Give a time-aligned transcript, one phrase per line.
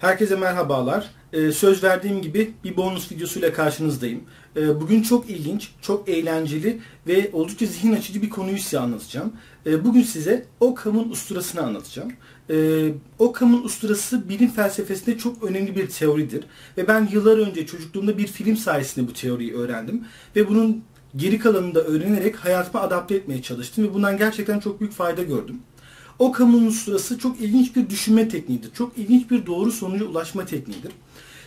[0.00, 1.10] Herkese merhabalar.
[1.32, 4.20] Ee, söz verdiğim gibi bir bonus videosuyla karşınızdayım.
[4.56, 9.32] Ee, bugün çok ilginç, çok eğlenceli ve oldukça zihin açıcı bir konuyu size anlatacağım.
[9.66, 12.12] Ee, bugün size Ockham'ın usturasını anlatacağım.
[13.18, 16.44] Ockham'ın usturası bilim felsefesinde çok önemli bir teoridir.
[16.76, 20.04] Ve ben yıllar önce çocukluğumda bir film sayesinde bu teoriyi öğrendim.
[20.36, 20.82] Ve bunun
[21.16, 23.84] geri kalanını da öğrenerek hayatıma adapte etmeye çalıştım.
[23.84, 25.60] Ve bundan gerçekten çok büyük fayda gördüm.
[26.20, 28.74] Ockham'ın usturası çok ilginç bir düşünme tekniğidir.
[28.74, 30.92] Çok ilginç bir doğru sonuca ulaşma tekniğidir.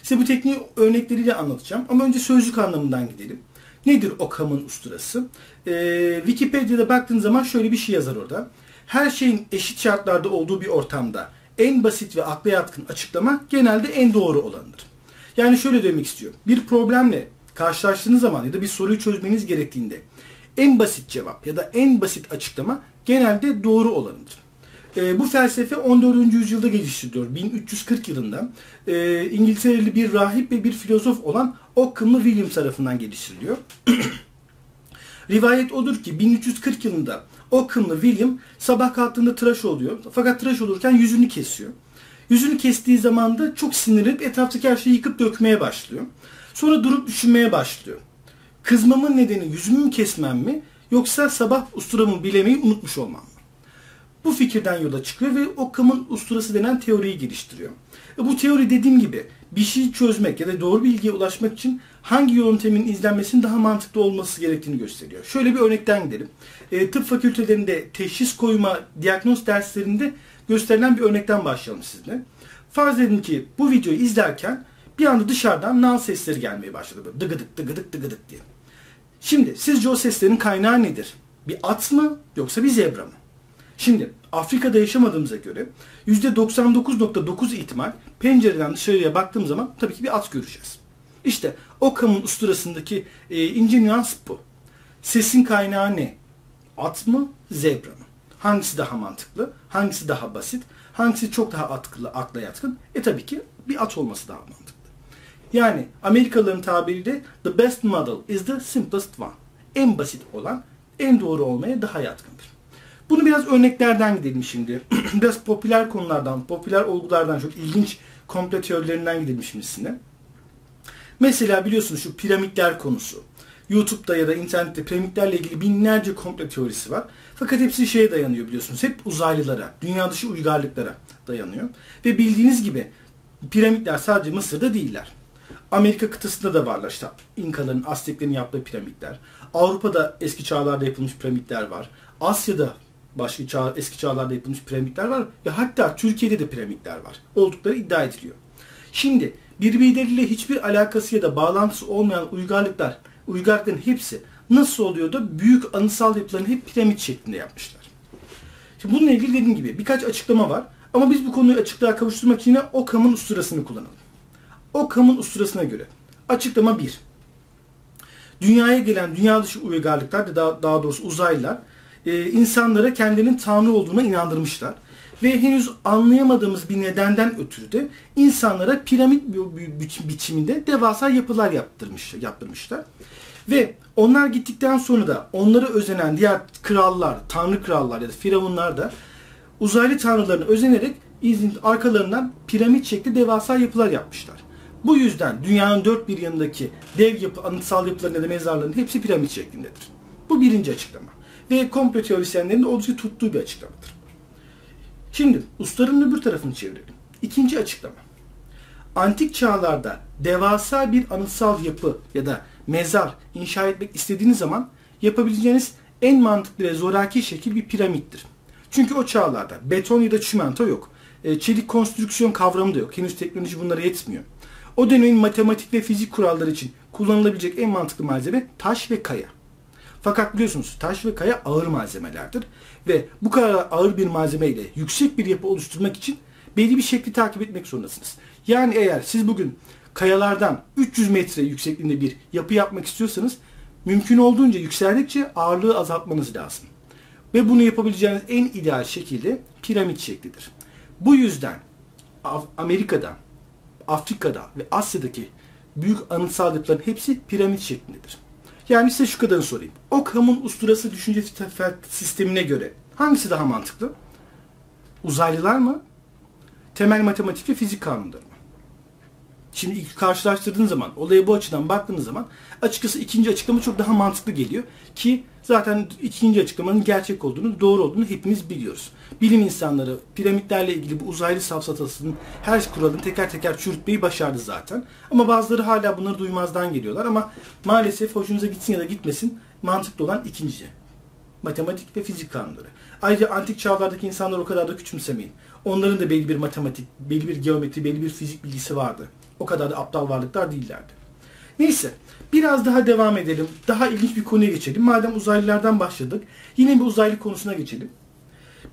[0.04, 3.40] Size bu tekniği örnekleriyle anlatacağım ama önce sözlük anlamından gidelim.
[3.86, 5.26] Nedir Ockham'ın usturası?
[5.68, 8.50] Ee, Wikipedia'da baktığın zaman şöyle bir şey yazar orada.
[8.88, 14.14] Her şeyin eşit şartlarda olduğu bir ortamda en basit ve akla yatkın açıklama genelde en
[14.14, 14.86] doğru olanıdır.
[15.38, 16.34] Yani şöyle demek istiyor.
[16.48, 20.02] Bir problemle karşılaştığınız zaman ya da bir soruyu çözmeniz gerektiğinde
[20.58, 24.44] en basit cevap ya da en basit açıklama genelde doğru olanıdır.
[24.98, 26.34] E, bu felsefe 14.
[26.34, 27.36] yüzyılda geliştiriliyor.
[27.36, 28.50] 1340 yılında
[28.88, 33.58] e, İngiltereli bir rahip ve bir filozof olan Ockham'lı William tarafından geliştiriliyor.
[35.30, 39.98] Rivayet odur ki 1340 yılında Ockham'lı William sabah kalktığında tıraş oluyor.
[40.12, 41.72] Fakat tıraş olurken yüzünü kesiyor.
[42.30, 46.04] Yüzünü kestiği zaman da çok sinirlenip etraftaki her şeyi yıkıp dökmeye başlıyor.
[46.54, 48.00] Sonra durup düşünmeye başlıyor.
[48.64, 53.33] Kızmamın nedeni yüzümü mü kesmem mi yoksa sabah usturamı bilemeyi unutmuş olmam mı?
[54.24, 57.72] Bu fikirden yola çıkıyor ve Occam'ın usturası denen teoriyi geliştiriyor.
[58.20, 62.34] E bu teori dediğim gibi bir şeyi çözmek ya da doğru bilgiye ulaşmak için hangi
[62.34, 65.24] yöntemin izlenmesinin daha mantıklı olması gerektiğini gösteriyor.
[65.24, 66.30] Şöyle bir örnekten gidelim.
[66.72, 70.14] E, tıp fakültelerinde teşhis koyma, diyagnoz derslerinde
[70.50, 72.22] gösterilen bir örnekten başlayalım sizinle.
[72.72, 74.66] Farz edin ki bu videoyu izlerken
[75.00, 77.02] bir anda dışarıdan nal sesleri gelmeye başladı.
[77.06, 78.42] Böyle dıgıdık dıgıdık dıgıdık diye.
[79.22, 81.14] Şimdi sizce o seslerin kaynağı nedir?
[81.48, 83.12] Bir at mı yoksa bir zebra mı?
[83.84, 85.70] Şimdi Afrika'da yaşamadığımıza göre
[86.08, 90.80] %99.9 ihtimal pencereden dışarıya baktığım zaman tabii ki bir at göreceğiz.
[91.26, 94.40] İşte Occam'ın usturasındaki e, ince nüans bu.
[95.02, 96.16] Sesin kaynağı ne?
[96.78, 98.06] At mı, zebra mı?
[98.40, 99.54] Hangisi daha mantıklı?
[99.70, 100.64] Hangisi daha basit?
[100.94, 102.80] Hangisi çok daha atkılı, akla yatkın?
[102.96, 104.74] E tabii ki bir at olması daha mantıklı.
[105.54, 109.32] Yani Amerikalıların tabiriyle the best model is the simplest one.
[109.76, 110.64] En basit olan
[111.00, 112.54] en doğru olmaya daha yatkındır.
[113.10, 114.82] Bunu biraz örneklerden gidelim şimdi.
[115.14, 117.98] biraz popüler konulardan, popüler olgulardan, çok ilginç
[118.28, 119.94] komple teorilerinden gidelim şimdi.
[121.20, 123.24] Mesela biliyorsunuz şu piramitler konusu.
[123.70, 127.04] YouTube'da ya da internette piramitlerle ilgili binlerce komple teorisi var.
[127.36, 128.84] Fakat hepsi şeye dayanıyor biliyorsunuz.
[128.84, 130.96] Hep uzaylılara, dünya dışı uygarlıklara
[131.28, 131.70] dayanıyor.
[132.06, 132.88] Ve bildiğiniz gibi
[133.52, 135.12] piramitler sadece Mısır'da değiller.
[135.72, 139.20] Amerika kıtasında da varlar işte İnkaların, Azteklerin yaptığı piramitler.
[139.54, 141.90] Avrupa'da eski çağlarda yapılmış piramitler var.
[142.22, 142.74] Asya'da
[143.16, 147.22] başka çağ, eski çağlarda yapılmış piramitler var ve hatta Türkiye'de de piramitler var.
[147.36, 148.36] Oldukları iddia ediliyor.
[148.92, 152.98] Şimdi birbirleriyle hiçbir alakası ya da bağlantısı olmayan uygarlıklar,
[153.28, 157.82] uygarlıkların hepsi nasıl oluyor da büyük anıtsal yapılarını hep piramit şeklinde yapmışlar.
[158.82, 160.64] Şimdi bununla ilgili dediğim gibi birkaç açıklama var
[160.94, 163.92] ama biz bu konuyu açıklığa kavuşturmak için yine Ockham'ın usturasını kullanalım.
[164.74, 165.86] Ockham'ın usturasına göre
[166.30, 167.00] açıklama 1.
[168.42, 171.58] Dünyaya gelen dünya dışı uygarlıklar, daha, daha doğrusu uzaylılar
[172.06, 174.74] e, insanlara kendinin Tanrı olduğuna inandırmışlar.
[175.24, 179.24] Ve henüz anlayamadığımız bir nedenden ötürü de insanlara piramit
[180.10, 182.82] biçiminde devasa yapılar yaptırmış, yaptırmışlar.
[183.50, 188.92] Ve onlar gittikten sonra da onlara özenen diğer krallar, tanrı krallar ya da firavunlar da
[189.60, 190.96] uzaylı tanrılarına özenerek
[191.64, 194.36] arkalarından piramit şekli devasa yapılar yapmışlar.
[194.86, 199.32] Bu yüzden dünyanın dört bir yanındaki dev yapı, anıtsal yapıların ya da mezarların hepsi piramit
[199.32, 199.88] şeklindedir.
[200.30, 201.08] Bu birinci açıklama
[201.54, 203.94] ve komplo teorisyenlerin oldukça tuttuğu bir açıklamadır.
[205.12, 206.94] Şimdi ustaların öbür tarafını çevirelim.
[207.22, 207.96] İkinci açıklama.
[208.96, 214.70] Antik çağlarda devasa bir anıtsal yapı ya da mezar inşa etmek istediğiniz zaman
[215.02, 215.72] yapabileceğiniz
[216.02, 218.26] en mantıklı ve zoraki şekil bir piramittir.
[218.72, 220.92] Çünkü o çağlarda beton ya da çimento yok.
[221.24, 222.98] E, çelik konstrüksiyon kavramı da yok.
[222.98, 224.24] Henüz teknoloji bunlara yetmiyor.
[224.78, 229.28] O dönemin matematik ve fizik kuralları için kullanılabilecek en mantıklı malzeme taş ve kaya.
[230.04, 232.44] Fakat biliyorsunuz taş ve kaya ağır malzemelerdir.
[232.88, 236.18] Ve bu kadar ağır bir malzemeyle yüksek bir yapı oluşturmak için
[236.58, 238.18] belli bir şekli takip etmek zorundasınız.
[238.48, 239.60] Yani eğer siz bugün
[239.94, 243.38] kayalardan 300 metre yüksekliğinde bir yapı yapmak istiyorsanız
[243.86, 246.66] mümkün olduğunca yükseldikçe ağırlığı azaltmanız lazım.
[247.34, 250.52] Ve bunu yapabileceğiniz en ideal şekilde piramit şeklidir.
[251.00, 251.60] Bu yüzden
[252.58, 253.18] Amerika'da,
[253.88, 255.30] Afrika'da ve Asya'daki
[255.76, 258.23] büyük anıtsal yapıların hepsi piramit şeklindedir.
[258.70, 259.74] Yani size şu kadarını sorayım.
[259.92, 261.24] Ockham'ın usturası düşünce
[261.90, 263.94] sistemine göre hangisi daha mantıklı?
[265.04, 265.82] Uzaylılar mı?
[266.76, 268.33] Temel matematik ve fizik kanunları mı?
[269.54, 272.28] Şimdi karşılaştırdığın zaman, olaya bu açıdan baktığınız zaman
[272.62, 274.64] açıkçası ikinci açıklama çok daha mantıklı geliyor.
[274.96, 278.92] Ki zaten ikinci açıklamanın gerçek olduğunu, doğru olduğunu hepimiz biliyoruz.
[279.22, 284.86] Bilim insanları piramitlerle ilgili bu uzaylı safsatasının her kuralını teker teker çürütmeyi başardı zaten.
[285.12, 287.32] Ama bazıları hala bunları duymazdan geliyorlar ama
[287.66, 290.66] maalesef hoşunuza gitsin ya da gitmesin mantıklı olan ikinci.
[291.44, 292.68] Matematik ve fizik kanunları.
[293.02, 295.32] Ayrıca antik çağlardaki insanlar o kadar da küçümsemeyin.
[295.66, 299.08] Onların da belli bir matematik, belli bir geometri, belli bir fizik bilgisi vardı.
[299.40, 300.94] O kadar da aptal varlıklar değillerdi.
[301.60, 301.92] Neyse
[302.34, 303.48] biraz daha devam edelim.
[303.68, 304.82] Daha ilginç bir konuya geçelim.
[304.82, 306.24] Madem uzaylılardan başladık
[306.58, 307.90] yine bir uzaylı konusuna geçelim.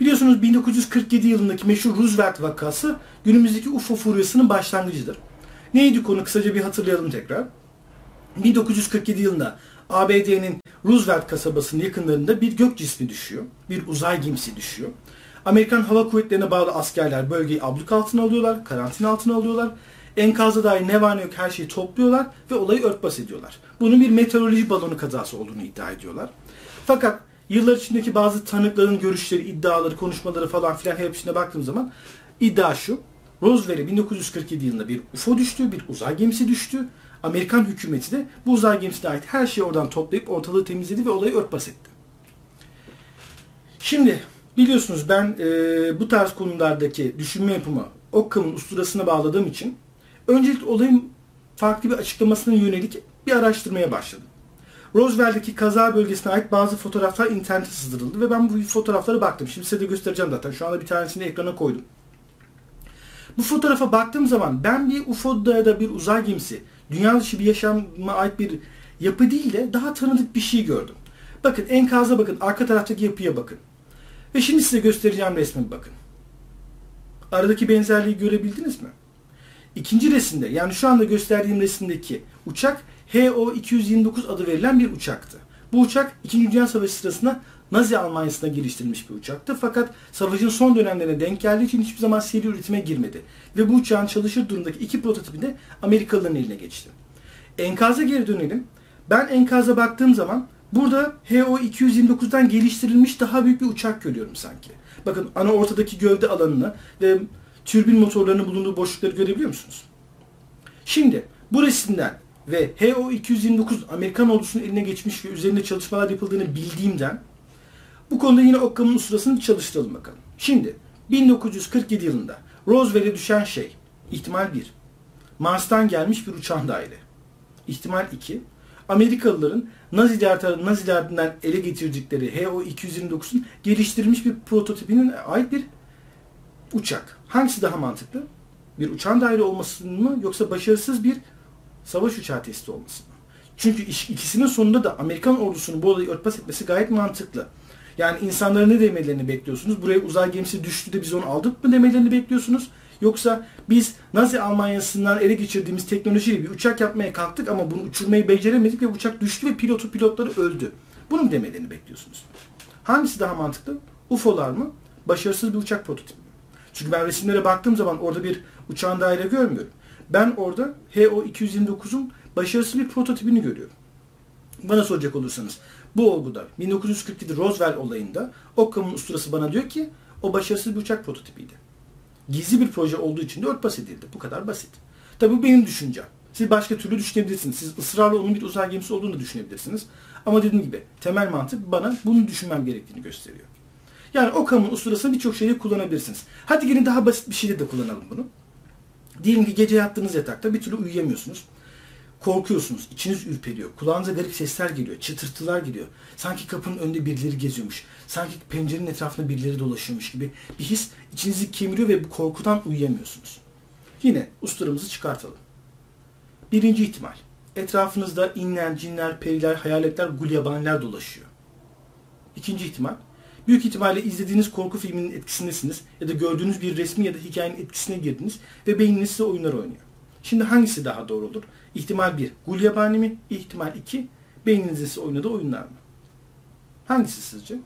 [0.00, 5.16] Biliyorsunuz 1947 yılındaki meşhur Roosevelt vakası günümüzdeki UFO furyasının başlangıcıdır.
[5.74, 7.44] Neydi konu kısaca bir hatırlayalım tekrar.
[8.36, 9.58] 1947 yılında
[9.90, 13.44] ABD'nin Roosevelt kasabasının yakınlarında bir gök cismi düşüyor.
[13.70, 14.90] Bir uzay gemisi düşüyor.
[15.44, 19.70] Amerikan Hava Kuvvetleri'ne bağlı askerler bölgeyi abluk altına alıyorlar, karantina altına alıyorlar.
[20.16, 23.58] Enkazda dair ne var ne yok her şeyi topluyorlar ve olayı örtbas ediyorlar.
[23.80, 26.30] Bunun bir meteoroloji balonu kazası olduğunu iddia ediyorlar.
[26.86, 31.92] Fakat yıllar içindeki bazı tanıkların görüşleri, iddiaları, konuşmaları falan filan hepsine baktığım zaman
[32.40, 33.00] iddia şu.
[33.42, 36.88] Roosevelt'e 1947 yılında bir UFO düştü, bir uzay gemisi düştü.
[37.22, 41.34] Amerikan hükümeti de bu uzay gemisine ait her şeyi oradan toplayıp ortalığı temizledi ve olayı
[41.34, 41.90] örtbas etti.
[43.78, 44.22] Şimdi
[44.56, 49.76] biliyorsunuz ben e, bu tarz konulardaki düşünme yapımı Occam'ın usturasına bağladığım için
[50.30, 51.12] öncelikle olayın
[51.56, 54.26] farklı bir açıklamasına yönelik bir araştırmaya başladım.
[54.94, 59.48] Roosevelt'deki kaza bölgesine ait bazı fotoğraflar internete sızdırıldı ve ben bu fotoğraflara baktım.
[59.48, 60.50] Şimdi size de göstereceğim zaten.
[60.50, 61.82] Şu anda bir tanesini ekrana koydum.
[63.38, 67.44] Bu fotoğrafa baktığım zaman ben bir UFO'da ya da bir uzay gemisi, dünya dışı bir
[67.44, 68.58] yaşama ait bir
[69.00, 70.94] yapı değil de daha tanıdık bir şey gördüm.
[71.44, 73.58] Bakın enkaza bakın, arka taraftaki yapıya bakın.
[74.34, 75.92] Ve şimdi size göstereceğim resme bakın.
[77.32, 78.88] Aradaki benzerliği görebildiniz mi?
[79.76, 82.82] İkinci resimde yani şu anda gösterdiğim resimdeki uçak
[83.12, 85.38] HO-229 adı verilen bir uçaktı.
[85.72, 86.52] Bu uçak 2.
[86.52, 87.40] Dünya Savaşı sırasında
[87.72, 89.56] Nazi Almanya'sına geliştirilmiş bir uçaktı.
[89.60, 93.22] Fakat savaşın son dönemlerine denk geldiği için hiçbir zaman seri üretime girmedi.
[93.56, 96.90] Ve bu uçağın çalışır durumdaki iki prototipi de Amerikalıların eline geçti.
[97.58, 98.64] Enkaza geri dönelim.
[99.10, 104.70] Ben enkaza baktığım zaman burada HO-229'dan geliştirilmiş daha büyük bir uçak görüyorum sanki.
[105.06, 107.18] Bakın ana ortadaki gövde alanını ve
[107.64, 109.84] türbin motorlarının bulunduğu boşlukları görebiliyor musunuz?
[110.84, 112.18] Şimdi bu resimden
[112.48, 117.20] ve HO-229 Amerikan ordusunun eline geçmiş ve üzerinde çalışmalar yapıldığını bildiğimden
[118.10, 120.18] bu konuda yine Occam'ın usturasını çalıştıralım bakalım.
[120.38, 120.76] Şimdi
[121.10, 123.76] 1947 yılında Roosevelt'e düşen şey
[124.12, 124.72] ihtimal 1.
[125.38, 126.96] Mars'tan gelmiş bir uçan daire.
[127.68, 128.40] İhtimal 2.
[128.88, 135.62] Amerikalıların Naziler, Nazilerden ele getirdikleri HO-229'un geliştirilmiş bir prototipinin ait bir
[136.72, 137.19] uçak.
[137.30, 138.22] Hangisi daha mantıklı?
[138.78, 141.16] Bir uçan daire olmasın mı yoksa başarısız bir
[141.84, 143.14] savaş uçağı testi olmasın mı?
[143.56, 147.46] Çünkü ikisinin sonunda da Amerikan ordusunun bu olayı örtbas etmesi gayet mantıklı.
[147.98, 149.82] Yani insanlara ne demelerini bekliyorsunuz?
[149.82, 152.70] Buraya uzay gemisi düştü de biz onu aldık mı demelerini bekliyorsunuz?
[153.00, 158.82] Yoksa biz Nazi Almanya'sından ele geçirdiğimiz teknolojiyle bir uçak yapmaya kalktık ama bunu uçurmayı beceremedik
[158.82, 160.72] ve uçak düştü ve pilotu pilotları öldü.
[161.10, 162.24] Bunun demelerini bekliyorsunuz.
[162.84, 163.78] Hangisi daha mantıklı?
[164.10, 164.70] UFO'lar mı?
[165.06, 166.29] Başarısız bir uçak prototipi mi?
[166.72, 169.70] Çünkü ben resimlere baktığım zaman orada bir uçağın daire görmüyorum.
[170.10, 173.74] Ben orada HO-229'un başarısız bir prototipini görüyorum.
[174.62, 175.58] Bana soracak olursanız
[175.96, 179.90] bu olguda 1947 Roosevelt olayında Occam'ın usturası bana diyor ki
[180.22, 181.52] o başarısız bir uçak prototipiydi.
[182.28, 184.06] Gizli bir proje olduğu için de örtbas edildi.
[184.14, 184.70] Bu kadar basit.
[185.18, 186.04] Tabi bu benim düşüncem.
[186.32, 187.56] Siz başka türlü düşünebilirsiniz.
[187.56, 189.86] Siz ısrarla onun bir uzay gemisi olduğunu da düşünebilirsiniz.
[190.26, 193.46] Ama dediğim gibi temel mantık bana bunu düşünmem gerektiğini gösteriyor.
[194.14, 196.22] Yani Occam'ın usturasını birçok şeyde kullanabilirsiniz.
[196.46, 198.26] Hadi gelin daha basit bir şeyde de kullanalım bunu.
[199.22, 201.44] Diyelim ki gece yattığınız yatakta bir türlü uyuyamıyorsunuz.
[202.20, 205.86] Korkuyorsunuz, içiniz ürperiyor, kulağınıza garip sesler geliyor, çıtırtılar geliyor.
[206.16, 211.88] Sanki kapının önünde birileri geziyormuş, sanki pencerenin etrafında birileri dolaşıyormuş gibi bir his içinizi kemiriyor
[211.88, 213.40] ve bu korkudan uyuyamıyorsunuz.
[214.02, 215.36] Yine usturamızı çıkartalım.
[216.52, 217.14] Birinci ihtimal.
[217.56, 221.26] Etrafınızda inler, cinler, periler, hayaletler, gulyabaniler dolaşıyor.
[222.36, 222.94] İkinci ihtimal.
[223.48, 227.96] Büyük ihtimalle izlediğiniz korku filminin etkisindesiniz ya da gördüğünüz bir resmi ya da hikayenin etkisine
[227.96, 229.82] girdiniz ve beyniniz size oyunlar oynuyor.
[230.22, 231.42] Şimdi hangisi daha doğru olur?
[231.74, 232.32] İhtimal 1.
[232.46, 233.16] Gulyabani mi?
[233.30, 234.08] İhtimal 2.
[234.46, 235.76] Beyninizin size oynadığı oyunlar mı?
[236.86, 237.58] Hangisi sizce?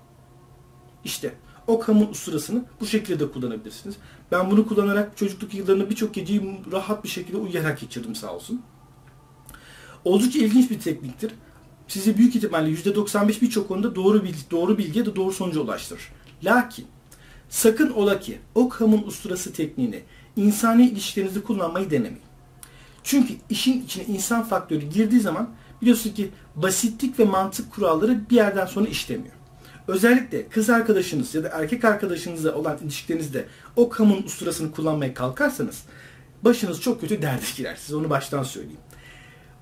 [1.04, 1.34] İşte
[1.66, 3.96] Occam'ın usturasını bu şekilde de kullanabilirsiniz.
[4.32, 8.62] Ben bunu kullanarak çocukluk yıllarını birçok geceyi rahat bir şekilde uyuyarak geçirdim sağ olsun.
[10.04, 11.32] Oldukça ilginç bir tekniktir.
[11.88, 16.12] Sizi büyük ihtimalle %95 birçok konuda doğru bilgi, doğru bilgiye de doğru sonuca ulaştırır.
[16.44, 16.86] Lakin
[17.48, 20.02] sakın ola ki Occam'ın usturası tekniğini
[20.36, 22.18] insani ilişkilerinizde kullanmayı denemeyin.
[23.02, 25.50] Çünkü işin içine insan faktörü girdiği zaman
[25.82, 29.34] biliyorsun ki basitlik ve mantık kuralları bir yerden sonra işlemiyor.
[29.88, 33.44] Özellikle kız arkadaşınız ya da erkek arkadaşınızla olan ilişkilerinizde
[33.76, 35.82] o kamunun usturasını kullanmaya kalkarsanız
[36.42, 37.76] başınız çok kötü derde girer.
[37.76, 38.80] Size onu baştan söyleyeyim.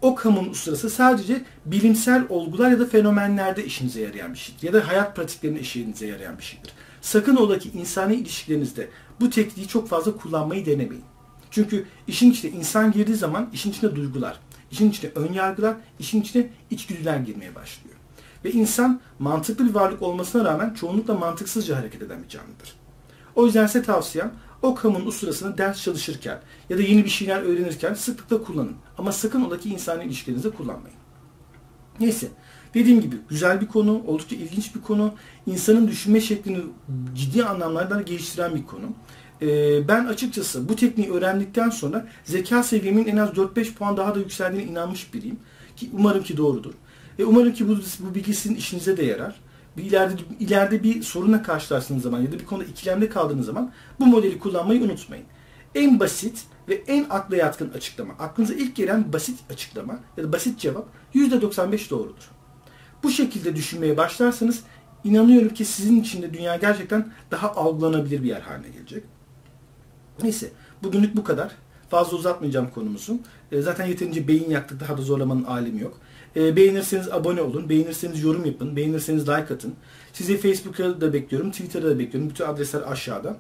[0.02, 4.62] O kamunun usturası sadece bilimsel olgular ya da fenomenlerde işinize yarayan bir şeydir.
[4.62, 6.72] Ya da hayat pratiklerinde işinize yarayan bir şeydir.
[7.00, 8.88] Sakın ola ki insani ilişkilerinizde
[9.20, 11.04] bu tekniği çok fazla kullanmayı denemeyin.
[11.50, 14.40] Çünkü işin içine insan girdiği zaman işin içine duygular,
[14.70, 17.96] işin içine ön yargılar, işin içine içgüdüler girmeye başlıyor.
[18.44, 22.74] Ve insan mantıklı bir varlık olmasına rağmen çoğunlukla mantıksızca hareket eden bir canlıdır.
[23.34, 26.40] O yüzden size tavsiyem o kamunun usturasını ders çalışırken
[26.70, 28.76] ya da yeni bir şeyler öğrenirken sıklıkla kullanın.
[28.98, 30.96] Ama sakın ola ki insani ilişkilerinizde kullanmayın.
[32.00, 32.28] Neyse.
[32.74, 35.14] Dediğim gibi güzel bir konu, oldukça ilginç bir konu.
[35.46, 36.58] İnsanın düşünme şeklini
[37.14, 38.86] ciddi anlamlarda geliştiren bir konu.
[39.42, 44.18] Ee, ben açıkçası bu tekniği öğrendikten sonra zeka seviyemin en az 4-5 puan daha da
[44.18, 45.38] yükseldiğine inanmış biriyim.
[45.76, 46.72] Ki umarım ki doğrudur.
[47.18, 49.40] Ve umarım ki bu, bu bilgi sizin işinize de yarar.
[49.76, 54.06] Bir ileride, ileride bir sorunla karşılaştığınız zaman ya da bir konuda ikilemde kaldığınız zaman bu
[54.06, 55.24] modeli kullanmayı unutmayın.
[55.74, 60.58] En basit ve en akla yatkın açıklama, aklınıza ilk gelen basit açıklama ya da basit
[60.58, 62.30] cevap %95 doğrudur.
[63.02, 64.62] Bu şekilde düşünmeye başlarsanız
[65.04, 69.04] inanıyorum ki sizin için de dünya gerçekten daha algılanabilir bir yer haline gelecek.
[70.22, 70.52] Neyse
[70.82, 71.52] bugünlük bu kadar.
[71.90, 73.18] Fazla uzatmayacağım konumuzu.
[73.52, 76.00] E, zaten yeterince beyin yaktık daha da zorlamanın alemi yok.
[76.36, 77.68] E, beğenirseniz abone olun.
[77.68, 78.76] Beğenirseniz yorum yapın.
[78.76, 79.74] Beğenirseniz like atın.
[80.12, 81.50] Sizi Facebook'ta da bekliyorum.
[81.50, 82.30] Twitter'da da bekliyorum.
[82.30, 83.36] Bütün adresler aşağıda.